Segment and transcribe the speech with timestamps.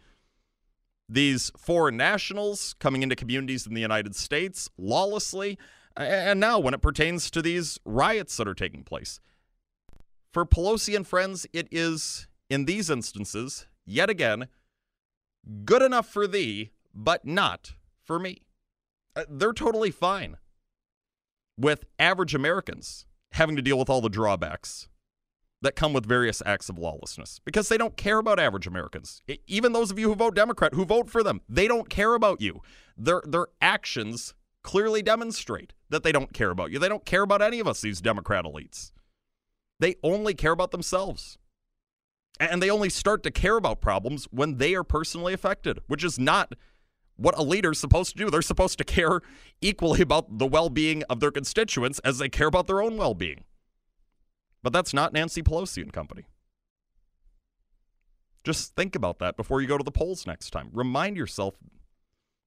[1.10, 5.58] these foreign nationals coming into communities in the United States lawlessly,
[5.98, 9.20] and now when it pertains to these riots that are taking place.
[10.32, 14.48] For Pelosi and friends, it is, in these instances, yet again,
[15.66, 18.44] good enough for thee, but not for me.
[19.16, 20.38] Uh, they're totally fine
[21.58, 24.88] with average Americans having to deal with all the drawbacks
[25.62, 29.22] that come with various acts of lawlessness because they don't care about average Americans.
[29.48, 32.42] Even those of you who vote Democrat, who vote for them, they don't care about
[32.42, 32.62] you.
[32.98, 34.34] Their their actions
[34.64, 36.80] clearly demonstrate that they don't care about you.
[36.80, 38.92] They don't care about any of us these Democrat elites.
[39.82, 41.40] They only care about themselves.
[42.40, 46.18] And they only start to care about problems when they are personally affected, which is
[46.18, 46.54] not
[47.16, 48.30] what a leader's supposed to do.
[48.30, 49.22] They're supposed to care
[49.60, 53.16] equally about the well being of their constituents as they care about their own well
[53.16, 53.44] being.
[54.64, 56.26] But that's not Nancy Pelosi and company.
[58.44, 60.70] Just think about that before you go to the polls next time.
[60.74, 61.56] Remind yourself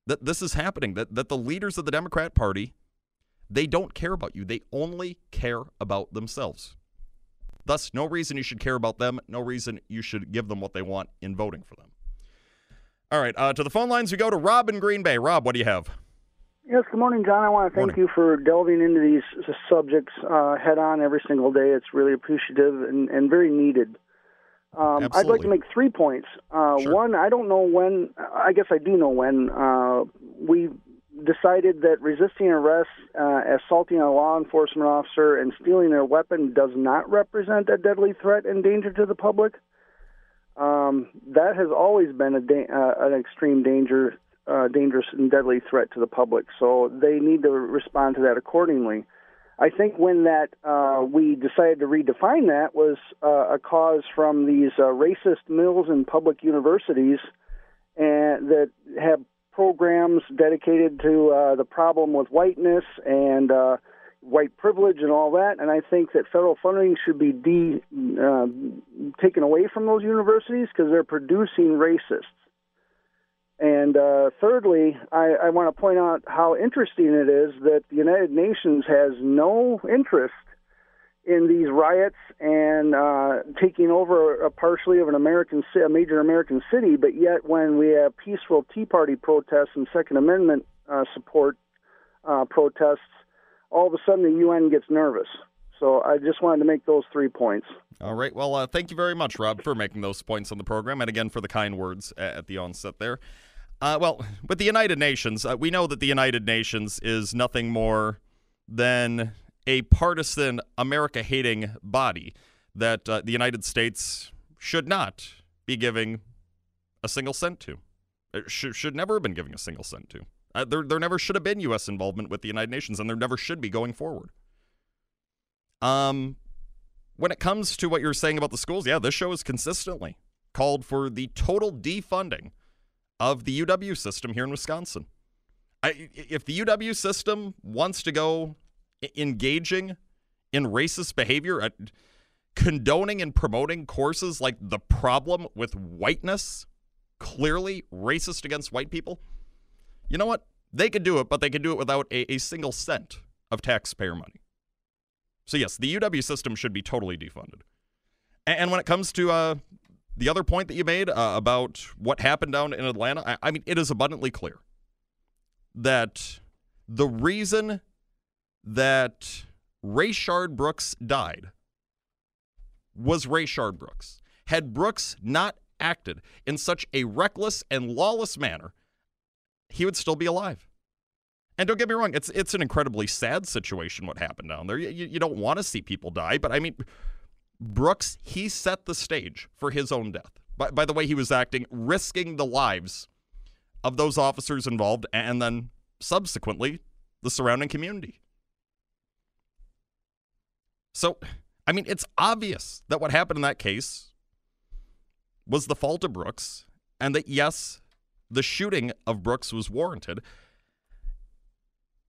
[0.07, 2.75] that this is happening, that, that the leaders of the Democrat Party,
[3.51, 4.45] they don't care about you.
[4.45, 6.77] They only care about themselves.
[7.67, 10.75] Thus, no reason you should care about them, no reason you should give them what
[10.75, 11.87] they want in voting for them.
[13.11, 15.19] All right, uh, to the phone lines we go to Rob in Green Bay.
[15.19, 15.89] Rob, what do you have?
[16.67, 17.45] Yes, good morning, John.
[17.45, 17.99] I want to thank Morning.
[17.99, 21.71] you for delving into these subjects uh, head on every single day.
[21.71, 23.97] It's really appreciative and, and very needed.
[24.77, 26.27] Um, I'd like to make three points.
[26.51, 26.93] Uh, Sure.
[26.95, 30.05] One, I don't know when, I guess I do know when, uh,
[30.41, 30.71] we
[31.23, 36.71] decided that resisting arrest, uh, assaulting a law enforcement officer, and stealing their weapon does
[36.75, 39.55] not represent a deadly threat and danger to the public.
[40.57, 45.61] Um, that has always been a da- uh, an extreme danger, uh, dangerous and deadly
[45.69, 46.47] threat to the public.
[46.59, 49.05] So they need to respond to that accordingly.
[49.59, 54.47] I think when that uh, we decided to redefine that was uh, a cause from
[54.47, 57.21] these uh, racist mills and public universities,
[57.97, 58.71] and that
[59.01, 59.21] have
[59.55, 63.77] programs dedicated to uh, the problem with whiteness and uh,
[64.21, 65.57] white privilege and all that.
[65.61, 67.81] And I think that federal funding should be de,
[68.21, 68.47] uh,
[69.23, 72.25] taken away from those universities because they're producing racists.
[73.61, 77.97] And uh, thirdly, I, I want to point out how interesting it is that the
[77.97, 80.35] United Nations has no interest
[81.27, 86.63] in these riots and uh, taking over a partially of an American, a major American
[86.73, 86.97] city.
[86.97, 91.57] But yet, when we have peaceful Tea Party protests and Second Amendment uh, support
[92.25, 93.01] uh, protests,
[93.71, 95.29] all of a sudden the UN gets nervous.
[95.81, 97.67] So I just wanted to make those three points.
[98.01, 98.35] All right.
[98.35, 101.09] Well, uh, thank you very much, Rob, for making those points on the program, and
[101.09, 103.19] again for the kind words at the onset there.
[103.81, 107.71] Uh, well, with the United Nations, uh, we know that the United Nations is nothing
[107.71, 108.21] more
[108.69, 109.33] than
[109.67, 112.35] a partisan, America hating body
[112.75, 115.35] that uh, the United States should not
[115.67, 116.21] be giving
[117.03, 117.79] a single cent to.
[118.33, 120.27] It should, should never have been giving a single cent to.
[120.55, 121.89] Uh, there, there never should have been U.S.
[121.89, 124.31] involvement with the United Nations, and there never should be going forward.
[125.83, 126.37] Um,
[127.17, 130.17] when it comes to what you're saying about the schools, yeah, this show has consistently
[130.53, 132.53] called for the total defunding
[133.21, 135.07] of the UW system here in Wisconsin.
[135.83, 138.57] I, if the UW system wants to go
[139.17, 139.97] engaging
[140.53, 141.71] in racist behavior, uh,
[142.55, 146.67] condoning and promoting courses like the problem with whiteness,
[147.19, 149.21] clearly racist against white people,
[150.09, 150.47] you know what?
[150.73, 153.21] They could do it, but they could do it without a, a single cent
[153.51, 154.41] of taxpayer money.
[155.47, 157.63] So yes, the UW system should be totally defunded.
[158.47, 159.55] A- And when it comes to uh,
[160.17, 163.51] the other point that you made uh, about what happened down in Atlanta, I, I
[163.51, 164.59] mean, it is abundantly clear
[165.75, 166.41] that
[166.89, 167.81] the reason
[168.65, 169.45] that
[169.85, 171.51] Rayshard Brooks died
[172.95, 174.21] was Rayshard Brooks.
[174.47, 178.73] Had Brooks not acted in such a reckless and lawless manner,
[179.69, 180.69] he would still be alive.
[181.57, 184.79] And don't get me wrong, it's it's an incredibly sad situation what happened down there.
[184.79, 186.75] You, you don't want to see people die, but I mean,
[187.61, 190.33] Brooks, he set the stage for his own death.
[190.57, 193.09] By, by the way he was acting, risking the lives
[193.83, 195.71] of those officers involved and then
[196.01, 196.81] subsequently
[197.23, 198.21] the surrounding community.
[200.95, 201.19] So,
[201.67, 204.13] I mean, it's obvious that what happened in that case
[205.47, 206.65] was the fault of Brooks
[207.01, 207.81] and that, yes,
[208.31, 210.21] the shooting of Brooks was warranted.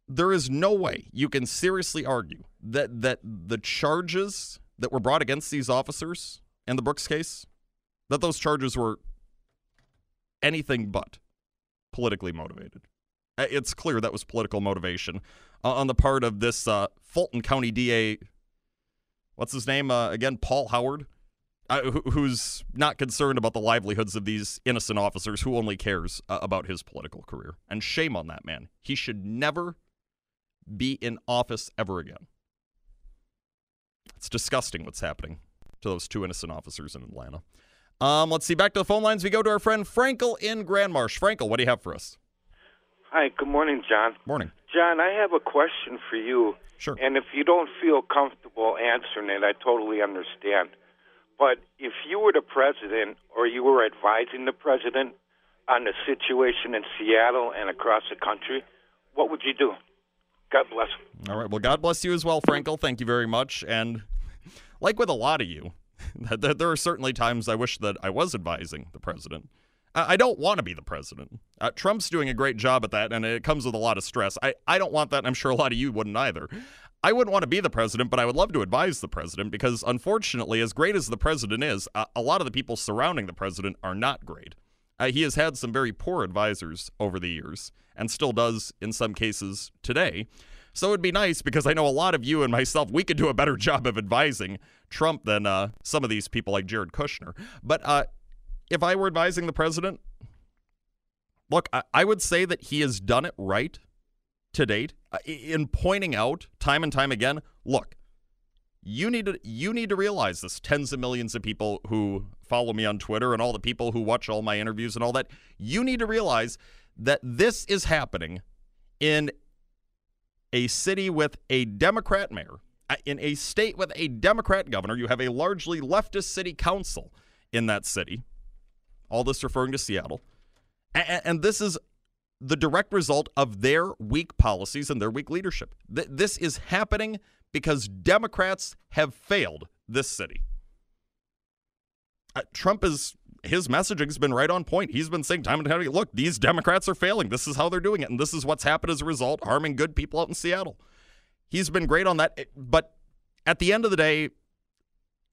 [0.07, 5.23] There is no way you can seriously argue that, that the charges that were brought
[5.23, 7.45] against these officers in the Brooks case,
[8.09, 8.99] that those charges were
[10.43, 11.17] anything but
[11.91, 12.83] politically motivated.
[13.37, 15.21] Uh, It's clear that was political motivation
[15.63, 18.19] uh, on the part of this uh, Fulton County DA.
[19.35, 20.37] What's his name uh, again?
[20.37, 21.05] Paul Howard,
[21.69, 26.21] uh, who, who's not concerned about the livelihoods of these innocent officers, who only cares
[26.29, 27.55] uh, about his political career.
[27.69, 28.69] And shame on that man.
[28.81, 29.75] He should never
[30.75, 32.27] be in office ever again.
[34.15, 35.39] It's disgusting what's happening
[35.81, 37.41] to those two innocent officers in Atlanta.
[38.01, 38.55] Um, let's see.
[38.55, 39.23] Back to the phone lines.
[39.23, 41.19] We go to our friend Frankel in Grand Marsh.
[41.19, 42.17] Frankel, what do you have for us?
[43.11, 44.15] Hi, good morning, John.
[44.25, 44.51] Morning.
[44.75, 46.55] John, I have a question for you.
[46.77, 46.97] Sure.
[47.01, 50.69] And if you don't feel comfortable answering it, I totally understand.
[51.39, 55.13] But if you were the president or you were advising the president
[55.69, 58.63] on the situation in Seattle and across the country,
[59.13, 59.71] what would you do?
[60.51, 60.89] God bless.
[61.29, 61.49] All right.
[61.49, 62.77] Well, God bless you as well, Frankel.
[62.77, 63.63] Thank you very much.
[63.65, 64.03] And
[64.81, 65.71] like with a lot of you,
[66.19, 69.49] there are certainly times I wish that I was advising the president.
[69.95, 71.39] I don't want to be the president.
[71.59, 74.03] Uh, Trump's doing a great job at that, and it comes with a lot of
[74.03, 74.37] stress.
[74.43, 76.49] I, I don't want that, and I'm sure a lot of you wouldn't either.
[77.01, 79.51] I wouldn't want to be the president, but I would love to advise the president
[79.51, 83.25] because, unfortunately, as great as the president is, a, a lot of the people surrounding
[83.25, 84.55] the president are not great.
[84.99, 88.91] Uh, he has had some very poor advisors over the years and still does in
[88.91, 90.27] some cases today.
[90.73, 93.17] So it'd be nice because I know a lot of you and myself, we could
[93.17, 94.59] do a better job of advising
[94.89, 97.33] Trump than uh, some of these people like Jared Kushner.
[97.63, 98.05] But uh,
[98.69, 99.99] if I were advising the president,
[101.49, 103.79] look, I, I would say that he has done it right
[104.53, 104.93] to date.
[105.25, 107.95] In pointing out time and time again look,
[108.83, 110.59] you need to you need to realize this.
[110.59, 114.01] Tens of millions of people who follow me on Twitter and all the people who
[114.01, 116.57] watch all my interviews and all that you need to realize
[116.97, 118.41] that this is happening
[118.99, 119.31] in
[120.53, 122.57] a city with a democrat mayor
[122.89, 124.95] uh, in a state with a democrat governor.
[124.95, 127.11] You have a largely leftist city council
[127.51, 128.23] in that city
[129.15, 130.21] all this referring to Seattle
[130.93, 131.77] and, this is
[132.39, 137.19] the direct result of their weak policies and their weak leadership Th- this is happening
[137.55, 140.41] because Democrats have failed this city.
[142.35, 144.91] Uh, Trump is his messaging has been right on point.
[144.91, 147.29] He's been saying time and time again, look, these Democrats are failing.
[147.29, 149.77] This is how they're doing it, and this is what's happened as a result, harming
[149.77, 150.77] good people out in Seattle.
[151.47, 152.95] He's been great on that, but
[153.45, 154.31] at the end of the day,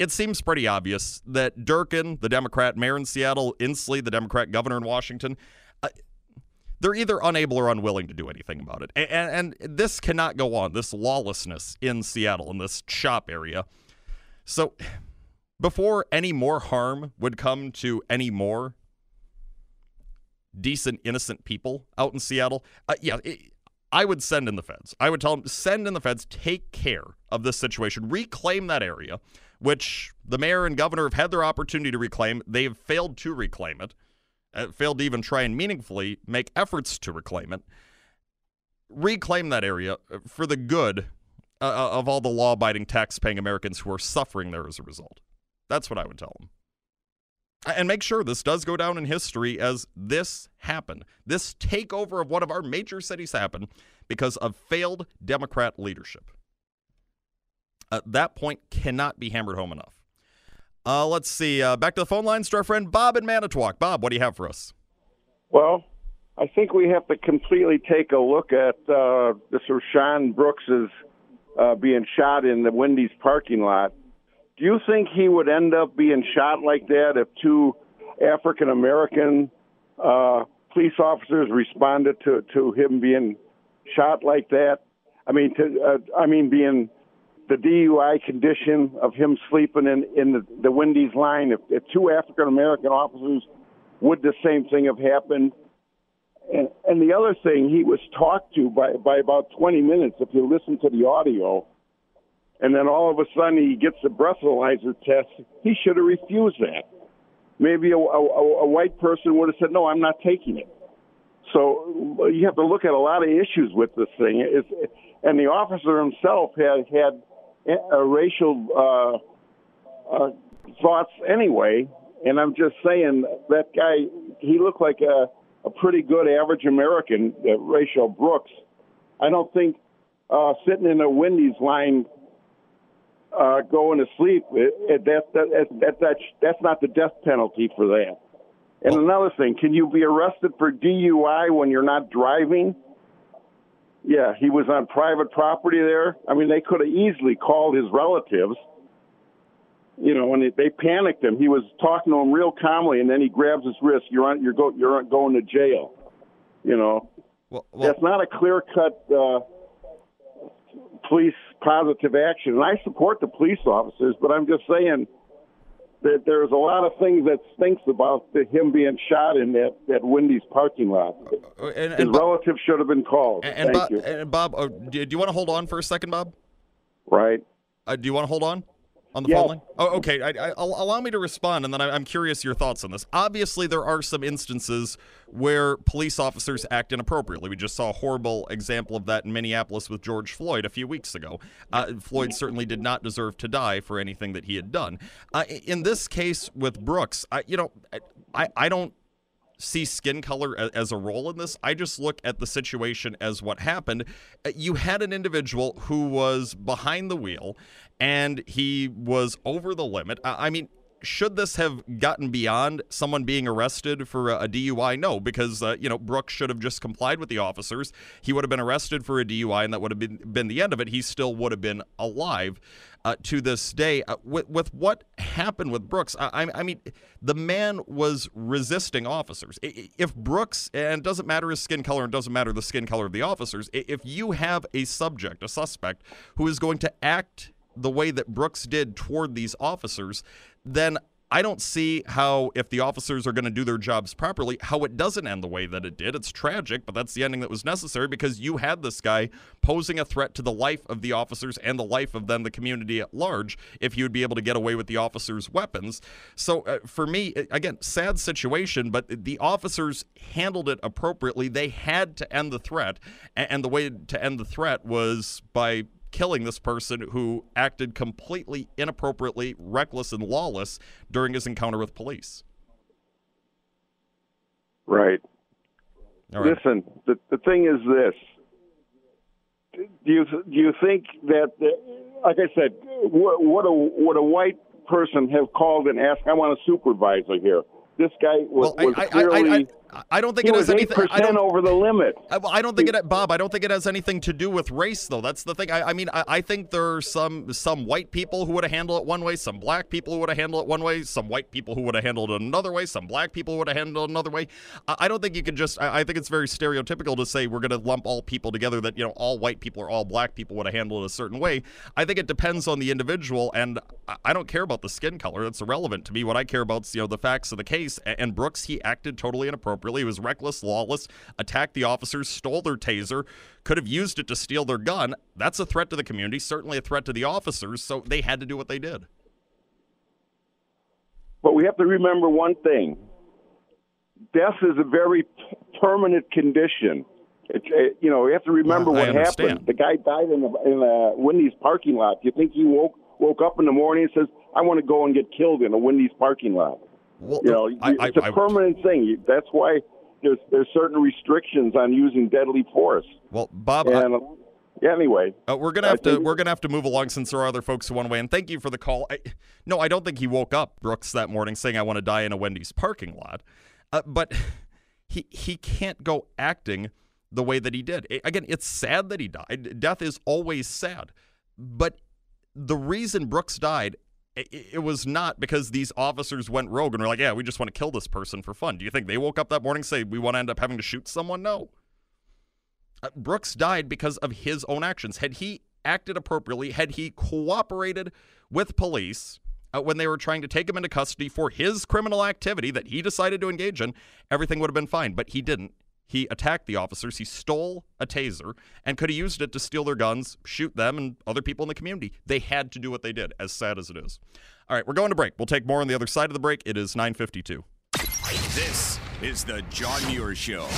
[0.02, 4.76] it seems pretty obvious that Durkan, the Democrat mayor in Seattle, Inslee, the Democrat governor
[4.76, 5.36] in Washington,
[5.82, 5.88] uh,
[6.80, 8.90] they're either unable or unwilling to do anything about it.
[8.96, 13.64] And, and, this cannot go on, this lawlessness in Seattle, in this CHOP area.
[14.44, 14.74] So,
[15.60, 18.74] before any more harm would come to any more
[20.60, 23.52] decent, innocent people out in Seattle, uh, yeah, it,
[23.92, 24.96] I would send in the feds.
[24.98, 28.82] I would tell them, send in the feds, take care of this situation, reclaim that
[28.82, 29.20] area,
[29.62, 32.42] which the mayor and governor have had their opportunity to reclaim.
[32.46, 33.94] They've failed to reclaim it
[34.54, 37.62] uh, failed to even try and meaningfully make efforts to reclaim it,
[38.88, 41.06] reclaim that area uh, for the good
[41.60, 44.78] uh, uh, of all the law abiding, tax paying Americans who are suffering there as
[44.78, 45.20] a result.
[45.68, 46.50] That's what I would tell them.
[47.64, 51.04] And make sure this does go down in history as this happened.
[51.24, 53.68] This takeover of one of our major cities happened
[54.08, 56.24] because of failed Democrat leadership.
[57.92, 59.92] Uh, that point cannot be hammered home enough.
[60.86, 61.62] Uh, let's see.
[61.62, 63.78] Uh, back to the phone lines to our friend Bob in Manitowoc.
[63.78, 64.72] Bob, what do you have for us?
[65.50, 65.84] Well,
[66.38, 69.60] I think we have to completely take a look at uh, this
[69.92, 70.88] Sean Brooks is
[71.60, 73.92] uh, being shot in the Wendy's parking lot.
[74.56, 77.76] Do you think he would end up being shot like that if two
[78.22, 79.50] African American
[80.02, 83.36] uh, police officers responded to to him being
[83.94, 84.78] shot like that?
[85.26, 86.88] I mean, to uh, I mean being
[87.52, 91.52] the DUI condition of him sleeping in in the, the Wendy's line.
[91.52, 93.46] If, if two African American officers
[94.00, 95.52] would the same thing have happened?
[96.52, 100.16] And, and the other thing, he was talked to by by about 20 minutes.
[100.20, 101.66] If you listen to the audio,
[102.60, 105.28] and then all of a sudden he gets the breathalyzer test,
[105.62, 106.88] he should have refused that.
[107.58, 110.68] Maybe a, a, a white person would have said, "No, I'm not taking it."
[111.52, 114.40] So you have to look at a lot of issues with this thing.
[114.40, 114.68] It's,
[115.22, 117.22] and the officer himself had had
[117.68, 120.30] uh, racial uh, uh,
[120.80, 121.88] thoughts anyway.
[122.24, 124.06] And I'm just saying that guy,
[124.38, 125.26] he looked like a,
[125.64, 128.50] a pretty good average American, uh, Rayshard Brooks.
[129.20, 129.76] I don't think
[130.30, 132.06] uh, sitting in a Wendy's line
[133.38, 137.70] uh, going to sleep, it, it, that, that, that, that, that's not the death penalty
[137.74, 138.18] for that.
[138.82, 142.74] And another thing, can you be arrested for DUI when you're not driving?
[144.04, 146.16] Yeah, he was on private property there.
[146.28, 148.56] I mean, they could have easily called his relatives.
[150.00, 153.20] You know, and they, panicked him, he was talking to him real calmly, and then
[153.20, 154.06] he grabs his wrist.
[154.10, 154.42] You're on.
[154.42, 154.72] You're go.
[154.76, 155.92] You're going to jail.
[156.64, 157.08] You know,
[157.50, 159.40] well, well, that's not a clear cut uh,
[161.08, 162.54] police positive action.
[162.54, 165.06] And I support the police officers, but I'm just saying
[166.02, 170.04] that there's a lot of things that stinks about him being shot in that, that
[170.04, 171.16] Wendy's parking lot.
[171.60, 173.44] Uh, and, and His Bob, relatives should have been called.
[173.44, 174.00] And, and Thank Bob, you.
[174.00, 176.32] And Bob, uh, do, you want to hold on for a second, Bob?
[177.06, 177.40] Right.
[177.86, 178.64] Uh, do you want to hold on?
[179.14, 179.38] On the yes.
[179.38, 179.60] phone line?
[179.78, 180.22] Oh, okay.
[180.22, 183.06] I, I, allow me to respond, and then I, am curious your thoughts on this.
[183.12, 187.50] Obviously, there are some instances where police officers act inappropriately.
[187.50, 190.86] We just saw a horrible example of that in Minneapolis with George Floyd a few
[190.86, 191.40] weeks ago.
[191.72, 194.98] Uh, Floyd certainly did not deserve to die for anything that he had done.
[195.32, 197.72] Uh, in this case with Brooks, I, you know,
[198.34, 198.94] I, I don't
[199.62, 201.56] see skin color as a role in this.
[201.62, 204.04] I just look at the situation as what happened.
[204.44, 207.56] Uh, you had an individual who was behind the wheel
[208.02, 210.18] and he was over the limit.
[210.24, 210.68] I mean,
[211.04, 214.98] should this have gotten beyond someone being arrested for a, DUI?
[214.98, 217.92] No, because uh, you know Brooks should have just complied with the officers.
[218.20, 220.60] He would have been arrested for a DUI, and that would have been been the
[220.60, 220.88] end of it.
[220.88, 222.58] He still would have been alive
[223.04, 224.02] uh, to this day.
[224.02, 226.80] Uh, with, with what happened with Brooks, I, I, mean,
[227.20, 229.60] the man was resisting officers.
[229.62, 233.06] If Brooks, and it doesn't matter his skin color, and doesn't matter the skin color
[233.06, 236.02] of the officers, if you have a subject, a suspect,
[236.36, 240.22] who is going to act the way that Brooks did toward these officers,
[240.64, 240.98] then
[241.32, 244.84] I don't see how, if the officers are going to do their jobs properly, how
[244.84, 246.14] it doesn't end the way that it did.
[246.14, 249.30] It's tragic, but that's the ending that was necessary because you had this guy
[249.62, 252.50] posing a threat to the life of the officers and the life of then the
[252.50, 256.02] community at large if you would be able to get away with the officers' weapons.
[256.36, 261.48] So uh, for me, again, sad situation, but the officers handled it appropriately.
[261.48, 262.98] They had to end the threat,
[263.34, 268.68] and the way to end the threat was by killing this person who acted completely
[268.76, 270.78] inappropriately, reckless, and lawless
[271.10, 272.44] during his encounter with police.
[274.86, 275.20] Right.
[276.32, 276.44] right.
[276.44, 278.14] Listen, the, the thing is this.
[280.04, 281.50] Do you do you think that,
[282.22, 286.20] like I said, what, what a what a white person have called and asked?
[286.26, 287.62] I want a supervisor here.
[287.96, 289.50] This guy was, well, was I, clearly.
[289.50, 289.66] I, I,
[290.10, 291.06] I don't think it has anything.
[291.10, 292.16] I don't over the limit.
[292.30, 293.30] I, I, don't think it, Bob.
[293.30, 295.20] I don't think it has anything to do with race, though.
[295.20, 295.70] That's the thing.
[295.70, 298.70] I, I mean, I, I, think there are some some white people who would have
[298.70, 301.28] handled it one way, some black people who would have handled it one way, some
[301.28, 304.08] white people who would have handled it another way, some black people would have handled
[304.08, 304.48] it another way.
[304.88, 305.80] I, don't think you can just.
[305.80, 308.80] I, think it's very stereotypical to say we're going to lump all people together.
[308.80, 311.10] That you know, all white people or all black people would have handled it a
[311.10, 311.62] certain way.
[311.96, 313.78] I think it depends on the individual, and
[314.24, 315.44] I don't care about the skin color.
[315.44, 316.24] That's irrelevant to me.
[316.24, 317.98] What I care about is you know the facts of the case.
[318.06, 319.48] And Brooks, he acted totally
[319.90, 321.08] He was reckless lawless,
[321.38, 323.24] attacked the officers, stole their taser,
[323.64, 325.14] could have used it to steal their gun.
[325.36, 328.40] That's a threat to the community, certainly a threat to the officers, so they had
[328.40, 329.06] to do what they did.
[331.42, 332.96] But we have to remember one thing
[334.32, 335.24] death is a very
[335.80, 337.04] permanent condition.
[337.48, 339.66] It, it, you know, you have to remember what happened.
[339.66, 342.22] The guy died in a, in a Wendy's parking lot.
[342.22, 344.86] Do you think he woke woke up in the morning and says, "I want to
[344.86, 346.78] go and get killed in a Wendy's parking lot"?
[347.22, 349.24] Well, you know, I, it's a permanent I, thing.
[349.28, 349.78] That's why
[350.22, 353.06] there's there's certain restrictions on using deadly force.
[353.30, 353.86] Well, Bob.
[353.88, 354.20] And,
[354.80, 357.38] yeah, anyway, uh, we're gonna have to we're gonna have to move along since there
[357.40, 358.18] are other folks who want to weigh.
[358.18, 359.06] And thank you for the call.
[359.08, 359.18] I,
[359.64, 362.22] no, I don't think he woke up Brooks that morning saying I want to die
[362.22, 363.42] in a Wendy's parking lot.
[363.92, 364.32] Uh, but
[365.08, 366.90] he he can't go acting
[367.30, 368.08] the way that he did.
[368.10, 369.78] It, again, it's sad that he died.
[369.78, 371.12] Death is always sad,
[371.56, 372.00] but
[372.56, 373.96] the reason Brooks died
[374.34, 377.72] it, was not because these officers went rogue and were like, yeah, we just want
[377.72, 378.78] to kill this person for fun.
[378.78, 380.60] Do you think they woke up that morning and say we want to end up
[380.60, 381.42] having to shoot someone?
[381.42, 381.70] No.
[383.02, 385.18] Uh, Brooks died because of his own actions.
[385.18, 388.12] Had he acted appropriately, had he cooperated
[388.50, 389.40] with police
[389.74, 392.88] uh, when they were trying to take him into custody for his criminal activity that
[392.88, 393.94] he decided to engage in,
[394.30, 395.12] everything would have been fine.
[395.12, 395.72] But he didn't.
[396.12, 397.16] He attacked the officers.
[397.16, 398.52] He stole a taser
[398.84, 401.68] and could have used it to steal their guns, shoot them and other people in
[401.68, 402.12] the community.
[402.26, 404.20] They had to do what they did, as sad as it is.
[404.68, 405.32] All right, we're going to break.
[405.38, 406.60] We'll take more on the other side of the break.
[406.66, 407.64] It is 952.
[408.54, 410.68] This is the John Muir Show.